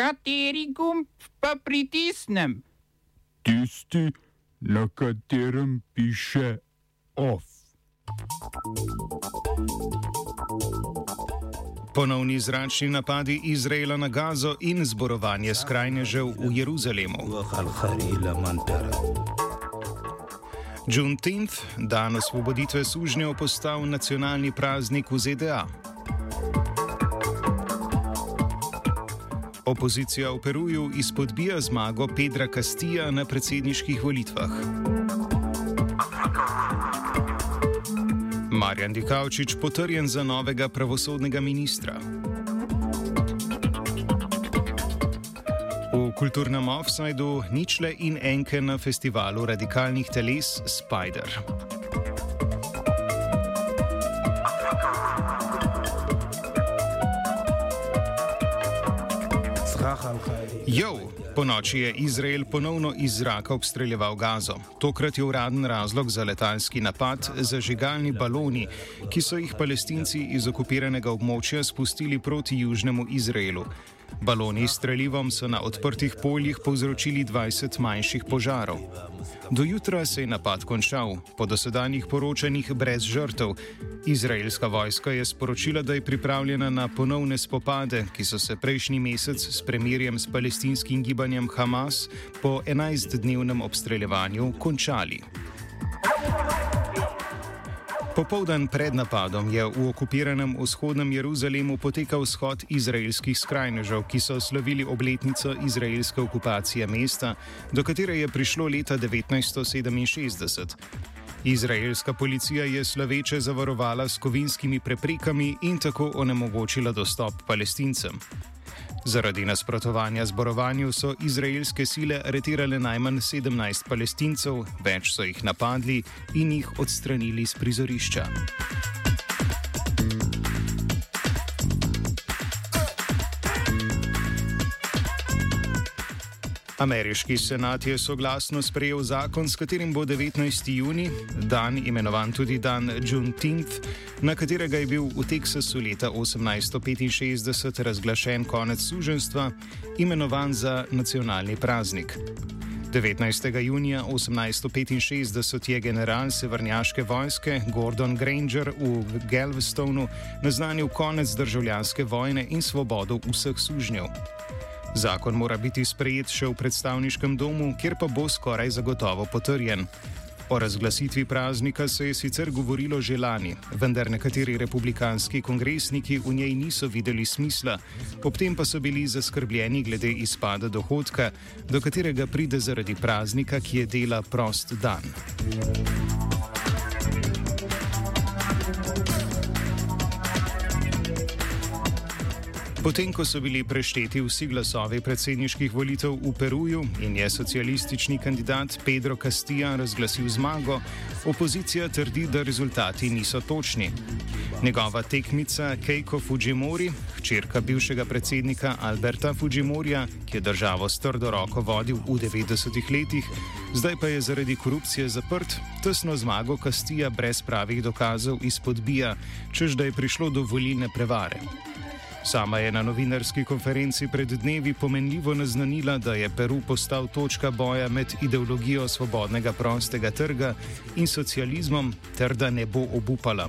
Kateri 0.00 0.72
gumb 0.72 1.06
pa 1.40 1.56
pritisnem? 1.64 2.62
Tisti, 3.42 4.12
na 4.60 4.88
katerem 4.88 5.82
piše 5.94 6.56
OF. 7.16 7.44
Ponovni 11.94 12.40
zračni 12.40 12.88
napadi 12.88 13.40
Izraela 13.44 13.96
na 13.96 14.08
Gazo 14.08 14.56
in 14.60 14.84
zborovanje 14.84 15.54
skrajnežev 15.54 16.32
v 16.38 16.48
Jeruzalemu. 16.52 17.18
Juneteenth, 20.86 21.54
dan 21.76 22.16
osvoboditve 22.16 22.84
sužnjev, 22.84 23.34
postal 23.36 23.84
nacionalni 23.84 24.52
praznik 24.52 25.10
v 25.10 25.18
ZDA. 25.18 25.89
Opozicija 29.70 30.30
v 30.30 30.40
Peruju 30.42 30.90
izpodbija 30.98 31.60
zmago 31.60 32.08
Pedra 32.16 32.46
Castilla 32.54 33.10
na 33.10 33.24
predsedniških 33.24 34.02
volitvah. 34.04 34.50
Marjan 38.50 38.92
Dikaučič 38.92 39.54
potrjen 39.60 40.08
za 40.08 40.24
novega 40.26 40.68
pravosodnega 40.68 41.40
ministra. 41.40 41.94
V 45.94 46.10
kulturnem 46.18 46.68
offsajdu 46.68 47.42
ničle 47.52 47.94
in 47.98 48.18
enke 48.22 48.60
na 48.60 48.78
festivalu 48.78 49.46
radikalnih 49.46 50.10
teles 50.10 50.58
Spider. 50.66 51.69
Jo, 60.66 60.98
po 61.34 61.44
noči 61.44 61.78
je 61.78 61.92
Izrael 61.96 62.44
ponovno 62.44 62.92
iz 62.96 63.12
zraka 63.18 63.54
obstreljeval 63.54 64.16
gazo. 64.16 64.54
Tokrat 64.78 65.18
je 65.18 65.24
uraden 65.24 65.64
razlog 65.64 66.10
za 66.10 66.24
letalski 66.24 66.80
napad 66.80 67.30
zažigalni 67.36 68.12
baloni, 68.12 68.66
ki 69.10 69.22
so 69.22 69.38
jih 69.38 69.54
palestinci 69.58 70.26
iz 70.36 70.48
okupiranega 70.48 71.10
območja 71.10 71.64
spustili 71.64 72.18
proti 72.18 72.58
južnemu 72.58 73.06
Izraelu. 73.10 73.64
Baloni 74.20 74.68
s 74.68 74.76
strelivom 74.76 75.30
so 75.30 75.48
na 75.48 75.60
odprtih 75.62 76.14
poljih 76.22 76.58
povzročili 76.64 77.24
20 77.24 77.80
manjših 77.80 78.24
požarov. 78.30 78.78
Do 79.50 79.62
jutra 79.62 80.06
se 80.06 80.20
je 80.20 80.26
napad 80.26 80.64
končal, 80.64 81.16
po 81.36 81.46
dosedanjih 81.46 82.06
poročanjih 82.06 82.72
brez 82.72 83.02
žrtev. 83.02 83.54
Izraelska 84.06 84.66
vojska 84.66 85.10
je 85.10 85.24
sporočila, 85.24 85.82
da 85.82 85.94
je 85.94 86.04
pripravljena 86.04 86.70
na 86.70 86.88
ponovne 86.88 87.38
spopade, 87.38 88.04
ki 88.16 88.24
so 88.24 88.38
se 88.38 88.56
prejšnji 88.56 89.00
mesec 89.00 89.48
s 89.48 89.62
premirjem 89.62 90.18
s 90.18 90.26
palestinskim 90.32 91.02
gibanjem 91.02 91.48
Hamas 91.56 92.08
po 92.42 92.62
11-dnevnem 92.66 93.62
obstreljevanju 93.62 94.52
končali. 94.58 95.20
Popoldan 98.20 98.68
pred 98.68 98.92
napadom 98.92 99.48
je 99.48 99.64
v 99.64 99.88
okupiranem 99.88 100.52
vzhodnem 100.60 101.08
Jeruzalemu 101.08 101.80
potekal 101.80 102.28
shod 102.28 102.68
izraelskih 102.68 103.32
skrajnežev, 103.32 104.04
ki 104.04 104.20
so 104.20 104.36
slavili 104.36 104.84
obletnico 104.84 105.56
izraelske 105.64 106.20
okupacije 106.20 106.84
mesta, 106.84 107.32
do 107.72 107.80
katere 107.80 108.20
je 108.20 108.28
prišlo 108.28 108.68
leta 108.68 109.00
1967. 109.00 110.76
Izraelska 111.48 112.12
policija 112.12 112.64
je 112.68 112.84
slaveče 112.84 113.40
zavarovala 113.40 114.04
s 114.08 114.20
kovinskimi 114.20 114.80
preprekami 114.80 115.56
in 115.62 115.78
tako 115.78 116.12
onemogočila 116.14 116.92
dostop 116.92 117.32
palestincem. 117.46 118.20
Zaradi 119.04 119.44
nasprotovanja 119.44 120.26
zborovanju 120.26 120.92
so 120.92 121.14
izraelske 121.24 121.86
sile 121.86 122.20
aretirale 122.24 122.78
najmanj 122.78 123.16
17 123.16 123.88
palestincev, 123.88 124.64
več 124.84 125.14
so 125.14 125.24
jih 125.24 125.44
napadli 125.44 126.02
in 126.34 126.52
jih 126.52 126.78
odstranili 126.78 127.46
z 127.46 127.58
prizorišča. 127.62 128.26
Ameriški 136.80 137.36
senat 137.36 137.86
je 137.86 137.98
soglasno 137.98 138.62
sprejel 138.62 139.02
zakon, 139.02 139.48
s 139.48 139.56
katerim 139.56 139.92
bo 139.92 140.04
19. 140.04 140.70
juni, 140.72 141.10
dan 141.36 141.78
imenovan 141.78 142.32
tudi 142.32 142.58
dan 142.58 142.90
Juneteenth, 143.04 143.72
na 144.22 144.34
katerega 144.34 144.78
je 144.80 144.86
bil 144.86 145.10
v 145.12 145.26
Teksasu 145.28 145.80
leta 145.80 146.08
1865 146.08 147.82
razglašen 147.82 148.44
konec 148.44 148.80
suženstva, 148.80 149.50
imenovan 149.98 150.54
za 150.54 150.84
nacionalni 150.90 151.56
praznik. 151.56 152.16
19. 152.92 153.60
junija 153.60 154.02
1865 154.02 155.70
je 155.70 155.80
general 155.80 156.30
severnjaške 156.30 157.02
vojske 157.02 157.60
Gordon 157.74 158.16
Granger 158.16 158.72
v 158.80 159.20
Galvestonu 159.30 160.08
naznanil 160.42 160.88
konec 160.88 161.28
državljanske 161.36 162.04
vojne 162.04 162.46
in 162.50 162.62
svobodo 162.62 163.20
vseh 163.26 163.58
sužnjev. 163.58 164.08
Zakon 164.94 165.34
mora 165.34 165.56
biti 165.56 165.84
sprejet 165.84 166.28
še 166.28 166.48
v 166.50 166.56
predstavniškem 166.58 167.36
domu, 167.38 167.74
kjer 167.78 167.94
pa 168.00 168.08
bo 168.10 168.26
skoraj 168.28 168.74
zagotovo 168.74 169.26
potrjen. 169.30 169.86
O 170.50 170.58
razglasitvi 170.58 171.24
praznika 171.24 171.88
se 171.88 172.06
je 172.06 172.14
sicer 172.14 172.50
govorilo 172.50 173.00
že 173.00 173.16
lani, 173.16 173.54
vendar 173.78 174.10
nekateri 174.10 174.56
republikanski 174.58 175.42
kongresniki 175.42 176.18
v 176.18 176.34
njej 176.34 176.54
niso 176.54 176.88
videli 176.90 177.24
smisla, 177.24 177.78
ob 178.24 178.36
tem 178.36 178.56
pa 178.56 178.64
so 178.64 178.80
bili 178.80 179.06
zaskrbljeni 179.06 179.82
glede 179.82 180.10
izpada 180.10 180.68
dohodka, 180.68 181.30
do 181.70 181.80
katerega 181.80 182.26
pride 182.26 182.58
zaradi 182.60 182.94
praznika, 182.94 183.60
ki 183.60 183.78
je 183.78 183.86
dela 183.86 184.22
prost 184.22 184.74
dan. 184.82 185.06
Potem, 192.80 193.12
ko 193.12 193.26
so 193.28 193.42
bili 193.44 193.60
prešteti 193.64 194.22
vsi 194.24 194.46
glasovi 194.48 195.02
predsedniških 195.04 195.72
volitev 195.72 196.14
v 196.16 196.30
Peruju 196.32 196.80
in 197.04 197.16
je 197.16 197.26
socialistični 197.30 198.16
kandidat 198.18 198.78
Pedro 198.84 199.16
Castilla 199.20 199.74
razglasil 199.76 200.28
zmago, 200.28 200.80
opozicija 201.28 201.88
trdi, 201.88 202.24
da 202.26 202.42
rezultati 202.42 203.10
niso 203.10 203.40
točni. 203.40 203.90
Njegova 204.62 205.02
tekmica 205.02 205.76
Keiko 205.86 206.20
Fujimori, 206.20 206.88
hčerka 207.18 207.60
bivšega 207.60 208.04
predsednika 208.04 208.74
Alberta 208.80 209.34
Fujimorija, 209.34 210.06
ki 210.26 210.36
je 210.36 210.40
državo 210.40 210.88
s 210.88 210.98
trdo 210.98 211.30
roko 211.30 211.60
vodil 211.60 211.96
v 212.08 212.16
90-ih 212.16 212.90
letih, 212.90 213.28
zdaj 213.74 213.96
pa 214.00 214.08
je 214.08 214.20
zaradi 214.20 214.56
korupcije 214.56 215.08
zaprt, 215.08 215.60
tesno 215.84 216.16
zmago 216.16 216.56
Castilla 216.56 217.10
brez 217.10 217.42
pravih 217.42 217.82
dokazov 217.82 218.38
izpodbija, 218.42 219.16
čež 219.52 219.76
da 219.76 219.84
je 219.84 219.92
prišlo 219.92 220.30
do 220.30 220.42
volilne 220.42 220.88
prevare. 220.94 221.40
Sama 222.24 222.58
je 222.58 222.72
na 222.72 222.82
novinarski 222.82 223.44
konferenci 223.44 224.08
pred 224.08 224.28
dnevi 224.28 224.74
pomenljivo 224.74 225.34
naznanila, 225.34 225.98
da 225.98 226.14
je 226.14 226.28
Peru 226.36 226.60
postal 226.66 227.06
točka 227.06 227.50
boja 227.50 227.88
med 227.88 228.14
ideologijo 228.22 228.88
svobodnega 228.88 229.52
prostega 229.52 230.10
trga 230.10 230.54
in 230.96 231.06
socializmom, 231.06 231.94
ter 232.18 232.36
da 232.36 232.50
ne 232.50 232.66
bo 232.66 232.86
obupala. 232.94 233.48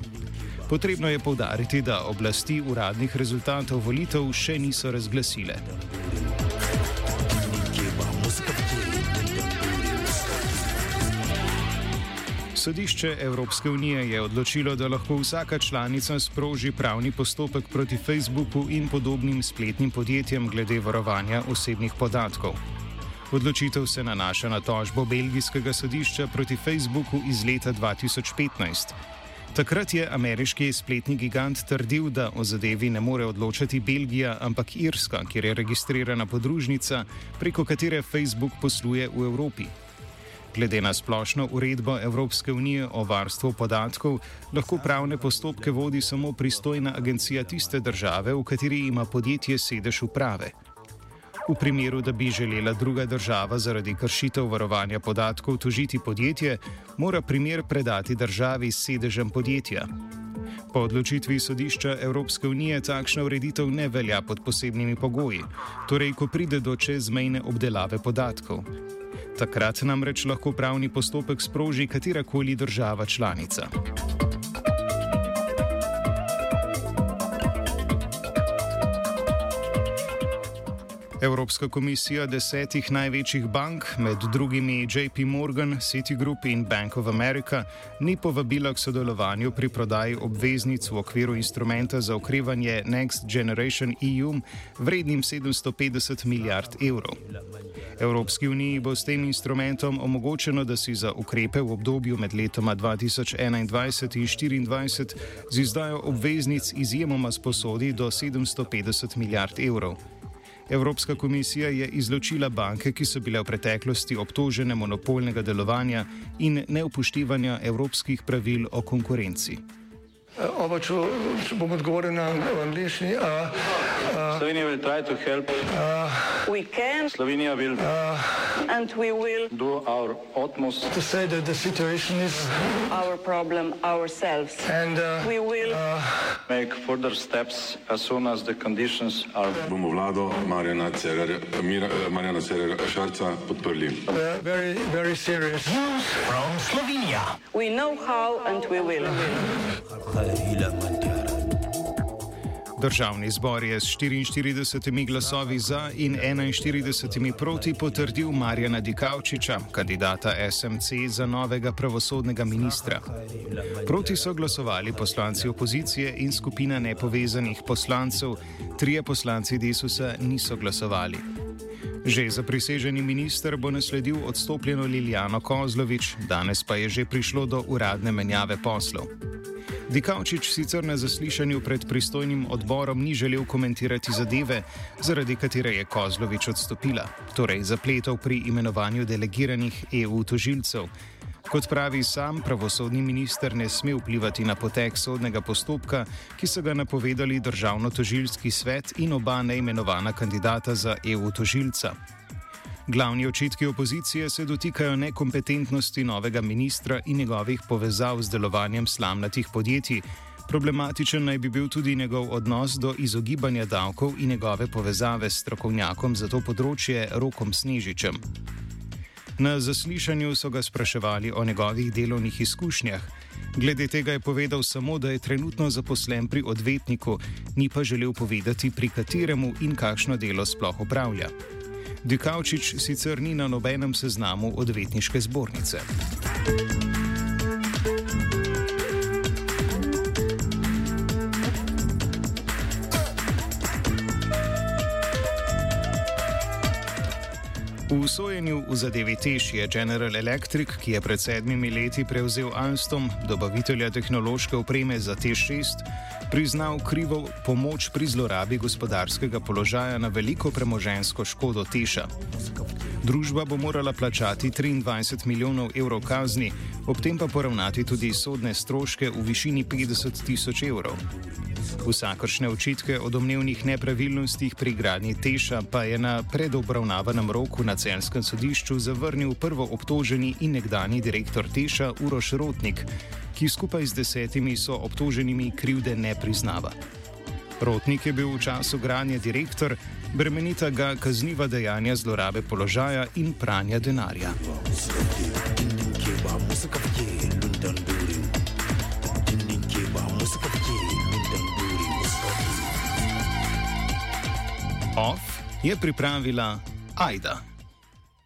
Potrebno 0.70 1.10
je 1.10 1.20
povdariti, 1.20 1.82
da 1.82 2.04
oblasti 2.06 2.62
uradnih 2.62 3.18
rezultatov 3.18 3.84
volitev 3.86 4.32
še 4.34 4.60
niso 4.60 4.92
razglasile. 4.92 5.56
Sodišče 12.62 13.18
Evropske 13.22 13.70
unije 13.70 14.10
je 14.10 14.22
odločilo, 14.22 14.76
da 14.76 14.88
lahko 14.88 15.16
vsaka 15.16 15.58
članica 15.60 16.20
sproži 16.20 16.72
pravni 16.72 17.12
postopek 17.12 17.66
proti 17.68 17.98
Facebooku 17.98 18.68
in 18.70 18.88
podobnim 18.88 19.44
spletnim 19.44 19.92
podjetjem 19.92 20.48
glede 20.48 20.80
varovanja 20.80 21.42
osebnih 21.50 21.94
podatkov. 22.00 22.54
Odločitev 23.32 23.86
se 23.86 24.04
nanaša 24.04 24.50
na 24.50 24.60
tožbo 24.60 25.06
belgijskega 25.06 25.74
sodišča 25.74 26.28
proti 26.28 26.56
Facebooku 26.56 27.22
iz 27.30 27.44
leta 27.46 27.74
2015. 27.74 28.94
Takrat 29.56 29.94
je 29.94 30.08
ameriški 30.12 30.74
spletni 30.74 31.16
gigant 31.16 31.66
trdil, 31.70 32.10
da 32.10 32.30
o 32.36 32.44
zadevi 32.44 32.90
ne 32.90 33.00
more 33.00 33.26
odločati 33.26 33.80
Belgija, 33.80 34.38
ampak 34.42 34.76
Irska, 34.76 35.26
kjer 35.26 35.46
je 35.46 35.54
registrirana 35.54 36.26
podružnica, 36.26 37.06
preko 37.40 37.66
katere 37.66 38.02
Facebook 38.02 38.52
posluje 38.62 39.10
v 39.10 39.26
Evropi. 39.26 39.66
Glede 40.56 40.82
na 40.82 40.94
splošno 40.94 41.48
uredbo 41.52 42.00
Evropske 42.00 42.52
unije 42.52 42.88
o 42.92 43.04
varstvu 43.04 43.54
podatkov, 43.54 44.20
lahko 44.54 44.78
pravne 44.84 45.18
postopke 45.18 45.72
vodi 45.72 46.02
samo 46.02 46.34
pristojna 46.34 46.94
agencija 46.98 47.44
tiste 47.44 47.80
države, 47.80 48.34
v 48.34 48.44
kateri 48.44 48.80
ima 48.88 49.06
podjetje 49.06 49.58
sedež 49.58 50.02
uprave. 50.04 50.52
V 51.50 51.56
primeru, 51.60 52.02
da 52.02 52.12
bi 52.12 52.32
želela 52.32 52.74
druga 52.74 53.06
država 53.06 53.60
zaradi 53.60 53.96
kršitev 53.96 54.48
varovanja 54.48 55.00
podatkov 55.00 55.58
tožiti 55.58 56.00
podjetje, 56.06 56.58
mora 56.98 57.22
primer 57.22 57.64
predati 57.70 58.16
državi 58.16 58.72
s 58.72 58.86
sedežem 58.86 59.30
podjetja. 59.30 59.88
Po 60.74 60.80
odločitvi 60.80 61.40
sodišča 61.40 61.98
Evropske 62.02 62.48
unije 62.48 62.82
takšna 62.82 63.24
ureditev 63.24 63.72
ne 63.72 63.88
velja 63.88 64.22
pod 64.22 64.40
posebnimi 64.46 64.96
pogoji, 64.96 65.42
torej 65.90 66.14
ko 66.14 66.28
pride 66.28 66.60
do 66.60 66.76
čezmejne 66.76 67.42
obdelave 67.42 67.98
podatkov. 67.98 68.64
Takrat 69.40 69.82
namreč 69.82 70.26
lahko 70.26 70.52
pravni 70.52 70.90
postopek 70.90 71.42
sproži 71.42 71.88
katerakoli 71.88 72.56
država 72.56 73.06
članica. 73.06 73.68
Evropska 81.22 81.68
komisija 81.70 82.26
desetih 82.26 82.88
največjih 82.92 83.44
bank, 83.46 83.86
med 83.98 84.18
drugimi 84.34 84.88
JP 84.90 85.20
Morgan, 85.26 85.78
Citigroup 85.80 86.46
in 86.46 86.64
Bank 86.66 86.98
of 86.98 87.08
America, 87.08 87.64
ni 88.00 88.16
povabila 88.18 88.74
k 88.74 88.80
sodelovanju 88.80 89.52
pri 89.52 89.70
prodaji 89.70 90.16
obveznic 90.16 90.90
v 90.92 90.98
okviru 90.98 91.36
instrumenta 91.36 92.02
za 92.02 92.16
okrevanje 92.16 92.82
Next 92.86 93.26
Generation 93.34 93.94
EU 94.02 94.34
vrednim 94.80 95.22
750 95.22 96.26
milijard 96.26 96.76
evrov. 96.82 97.16
Evropski 98.00 98.48
uniji 98.48 98.80
bo 98.80 98.96
s 98.96 99.06
tem 99.06 99.24
instrumentom 99.24 100.00
omogočeno, 100.02 100.64
da 100.64 100.78
si 100.78 100.96
za 100.96 101.12
ukrepe 101.12 101.62
v 101.62 101.72
obdobju 101.72 102.18
med 102.18 102.34
letoma 102.34 102.76
2021 102.76 103.60
in 103.60 103.68
2024 103.70 105.16
z 105.52 105.60
izdajo 105.60 106.02
obveznic 106.04 106.74
izjemoma 106.74 107.32
sposodi 107.32 107.94
do 107.94 108.08
750 108.12 109.18
milijard 109.18 109.60
evrov. 109.60 110.21
Evropska 110.72 111.16
komisija 111.16 111.70
je 111.70 111.88
izločila 111.88 112.50
banke, 112.50 112.92
ki 112.92 113.06
so 113.06 113.20
bile 113.20 113.42
v 113.42 113.44
preteklosti 113.44 114.16
obtožene 114.16 114.76
monopolnega 114.76 115.42
delovanja 115.44 116.06
in 116.40 116.62
neupoštevanja 116.68 117.60
evropskih 117.64 118.24
pravil 118.24 118.70
o 118.72 118.82
konkurenci. 118.82 119.58
Oba, 120.40 120.80
če, 120.80 120.96
če 121.44 121.56
bom 121.60 121.72
odgovoril 121.76 122.14
na 122.16 122.30
angliški. 122.64 123.18
Slovenija 124.40 124.66
bo 124.66 124.78
poskušala 124.80 125.44
pomagati. 125.44 127.12
Slovenija 127.12 127.56
bo 127.56 127.62
naredila 127.62 127.92
naš 128.72 130.16
utmost, 130.36 130.88
da 130.88 130.90
bo 130.96 131.02
rekla, 131.20 131.42
da 131.42 131.52
je 131.52 131.56
situacija 131.56 132.18
naš 132.90 133.18
problem, 133.26 133.74
naš 133.84 134.12
sebe. 134.16 134.48
In 134.72 134.96
bomo 134.96 135.52
naredili 135.52 135.76
nadaljnje 136.48 136.72
korake, 136.88 137.78
as 137.90 138.02
soon 138.02 138.28
as 138.28 138.44
the 138.44 138.54
conditions 138.54 139.26
are. 139.36 139.52
Bomo 139.70 139.90
vlado 139.90 140.32
Marjana 140.48 140.92
Cererja 142.42 142.78
Šarca 142.88 143.36
podprli. 143.48 143.90
Very, 144.44 144.74
very 144.94 145.16
serious 145.16 145.68
news 145.68 146.04
from 146.28 146.60
Slovenia. 146.60 147.38
We 147.54 147.70
know 147.70 147.96
how 148.08 148.40
and 148.48 148.66
we 148.72 148.80
will. 148.80 149.08
Državni 152.82 153.32
zbor 153.32 153.64
je 153.64 153.80
s 153.80 153.84
44 153.84 155.08
glasovi 155.08 155.60
za 155.60 155.92
in 155.96 156.16
41 156.16 157.32
proti 157.38 157.74
potrdil 157.74 158.32
Marjana 158.32 158.80
Dikaučiča, 158.80 159.60
kandidata 159.72 160.34
SMC 160.52 160.92
za 161.08 161.26
novega 161.26 161.72
pravosodnega 161.72 162.46
ministra. 162.46 163.02
Proti 163.88 164.16
so 164.16 164.34
glasovali 164.34 164.94
poslanci 164.94 165.48
opozicije 165.48 166.14
in 166.18 166.32
skupina 166.32 166.80
nepovezanih 166.80 167.62
poslancev, 167.68 168.36
trije 168.80 169.04
poslanci 169.04 169.58
Desusa 169.58 170.16
niso 170.22 170.56
glasovali. 170.56 171.18
Že 172.06 172.30
za 172.30 172.44
priseženi 172.44 173.02
minister 173.02 173.58
bo 173.58 173.72
nasledil 173.72 174.18
odstopljeno 174.26 174.84
Liljano 174.84 175.40
Kozlovič, 175.40 176.16
danes 176.30 176.64
pa 176.64 176.76
je 176.76 176.90
že 176.90 177.06
prišlo 177.06 177.46
do 177.46 177.64
uradne 177.68 178.12
menjave 178.12 178.58
poslov. 178.64 179.06
Dikaučič 179.92 180.48
sicer 180.48 180.84
na 180.88 180.96
zaslišanju 180.98 181.60
pred 181.60 181.84
pristojnim 181.88 182.46
odborom 182.50 183.04
ni 183.04 183.14
želel 183.14 183.46
komentirati 183.46 184.12
zadeve, 184.12 184.64
zaradi 185.02 185.36
katere 185.36 185.74
je 185.76 185.86
Kozlovič 185.86 186.48
odstopila, 186.48 187.04
torej 187.36 187.64
zapletov 187.64 188.18
pri 188.18 188.38
imenovanju 188.48 189.06
delegiranih 189.06 189.86
EU 189.92 190.24
tožilcev. 190.24 190.88
Kot 191.50 191.68
pravi 191.70 192.04
sam, 192.04 192.40
pravosodni 192.42 193.02
minister 193.02 193.56
ne 193.56 193.70
sme 193.70 193.94
vplivati 193.94 194.46
na 194.46 194.56
potek 194.56 194.98
sodnega 194.98 195.42
postopka, 195.42 196.06
ki 196.40 196.48
so 196.48 196.62
ga 196.62 196.74
napovedali 196.74 197.40
državno-tožilski 197.40 198.52
svet 198.52 198.94
in 198.98 199.14
oba 199.14 199.42
neimenovana 199.44 200.14
kandidata 200.14 200.76
za 200.76 200.96
EU 201.04 201.32
tožilca. 201.32 202.21
Glavni 202.88 203.28
očitki 203.28 203.66
opozicije 203.66 204.30
se 204.30 204.46
dotikajo 204.46 204.96
nekompetentnosti 204.96 206.04
novega 206.04 206.42
ministra 206.42 207.00
in 207.06 207.18
njegovih 207.18 207.62
povezav 207.70 208.22
z 208.22 208.30
delovanjem 208.30 208.88
slamnatih 208.88 209.48
podjetij. 209.54 210.02
Problematičen 210.48 211.26
naj 211.26 211.38
bi 211.38 211.50
bil 211.50 211.68
tudi 211.70 211.96
njegov 211.96 212.34
odnos 212.34 212.72
do 212.72 212.96
izogibanja 212.98 213.66
davkov 213.66 214.14
in 214.20 214.30
njegove 214.30 214.68
povezave 214.68 215.30
s 215.30 215.40
strokovnjakom 215.40 216.16
za 216.16 216.28
to 216.28 216.42
področje 216.42 217.08
Rokom 217.12 217.54
Snežičem. 217.54 218.18
Na 219.40 219.60
zaslišanju 219.60 220.36
so 220.36 220.50
ga 220.50 220.62
spraševali 220.62 221.32
o 221.32 221.46
njegovih 221.46 221.94
delovnih 221.94 222.42
izkušnjah. 222.42 223.02
Glede 223.56 223.88
tega 223.88 224.12
je 224.12 224.20
povedal 224.20 224.64
samo, 224.64 224.98
da 225.00 225.12
je 225.12 225.20
trenutno 225.20 225.70
zaposlen 225.70 226.28
pri 226.28 226.44
odvetniku, 226.46 227.20
ni 227.56 227.70
pa 227.70 227.84
želel 227.84 228.14
povedati, 228.14 228.72
pri 228.72 228.90
kateremu 228.90 229.54
in 229.62 229.76
kakšno 229.76 230.18
delo 230.18 230.46
sploh 230.46 230.80
upravlja. 230.80 231.61
Dikaučič 232.04 232.76
sicer 232.82 233.22
ni 233.22 233.36
na 233.36 233.48
nobenem 233.48 233.94
seznamu 233.94 234.54
odvetniške 234.58 235.22
zbornice. 235.22 235.80
V 247.92 248.08
sojenju 248.10 248.66
v 248.66 248.74
zadevi 248.76 249.14
Tež 249.14 249.54
je 249.54 249.68
General 249.68 250.16
Electric, 250.16 250.74
ki 250.82 250.98
je 250.98 251.00
pred 251.04 251.20
sedmimi 251.22 251.70
leti 251.70 252.02
prevzel 252.02 252.50
Alstom, 252.56 253.12
dobavitelja 253.30 253.92
tehnološke 253.94 254.58
opreme 254.58 254.98
za 254.98 255.14
Tež 255.14 255.38
6, 255.38 255.86
priznal 256.32 256.80
krivo 256.80 257.28
pomoč 257.46 257.90
pri 257.92 258.08
zlorabi 258.08 258.58
gospodarskega 258.58 259.40
položaja 259.40 259.98
na 259.98 260.08
veliko 260.08 260.52
premožensko 260.52 261.26
škodo 261.26 261.66
Teša. 261.68 262.08
Družba 263.04 263.46
bo 263.46 263.58
morala 263.58 263.94
plačati 263.94 264.52
23 264.52 265.28
milijonov 265.28 265.76
evrov 265.76 266.02
kazni, 266.08 266.52
ob 266.88 267.02
tem 267.02 267.18
pa 267.18 267.28
poravnati 267.28 267.84
tudi 267.84 268.14
sodne 268.14 268.54
stroške 268.54 269.12
v 269.12 269.22
višini 269.28 269.66
50 269.68 270.24
tisoč 270.26 270.64
evrov. 270.64 270.96
Vsakršne 271.80 272.50
očitke 272.50 273.00
o 273.00 273.10
domnevnih 273.10 273.66
nepravilnostih 273.66 274.56
pri 274.56 274.74
gradnji 274.74 275.16
Teša 275.16 275.62
pa 275.72 275.84
je 275.84 275.98
na 275.98 276.24
predobravnavanem 276.24 277.32
roku 277.32 277.64
na 277.64 277.76
celskem 277.76 278.24
sodišču 278.24 278.80
zavrnil 278.80 279.34
prvo 279.34 279.68
obtoženi 279.72 280.36
in 280.40 280.52
nekdani 280.52 281.02
direktor 281.02 281.48
Teša 281.50 281.94
Uroš 282.00 282.34
Rotnik, 282.34 282.86
ki 283.36 283.50
skupaj 283.50 283.86
z 283.86 283.94
desetimi 283.94 284.58
so 284.58 284.76
obtoženimi 284.76 285.52
krivde 285.56 285.96
ne 285.96 286.16
priznava. 286.16 286.72
Rotnik 287.62 288.06
je 288.06 288.14
bil 288.14 288.30
v 288.34 288.40
času 288.42 288.78
gradnje 288.78 289.20
direktor, 289.20 289.78
bremenita 290.14 290.70
ga 290.70 290.96
kazniva 290.96 291.48
dejanja 291.48 291.96
zlorabe 291.96 292.42
položaja 292.42 293.06
in 293.16 293.34
pranja 293.34 293.80
denarja. 293.80 294.34
Off 305.02 305.42
je 305.64 305.76
pripravila 305.76 306.60
Aida. 306.96 307.51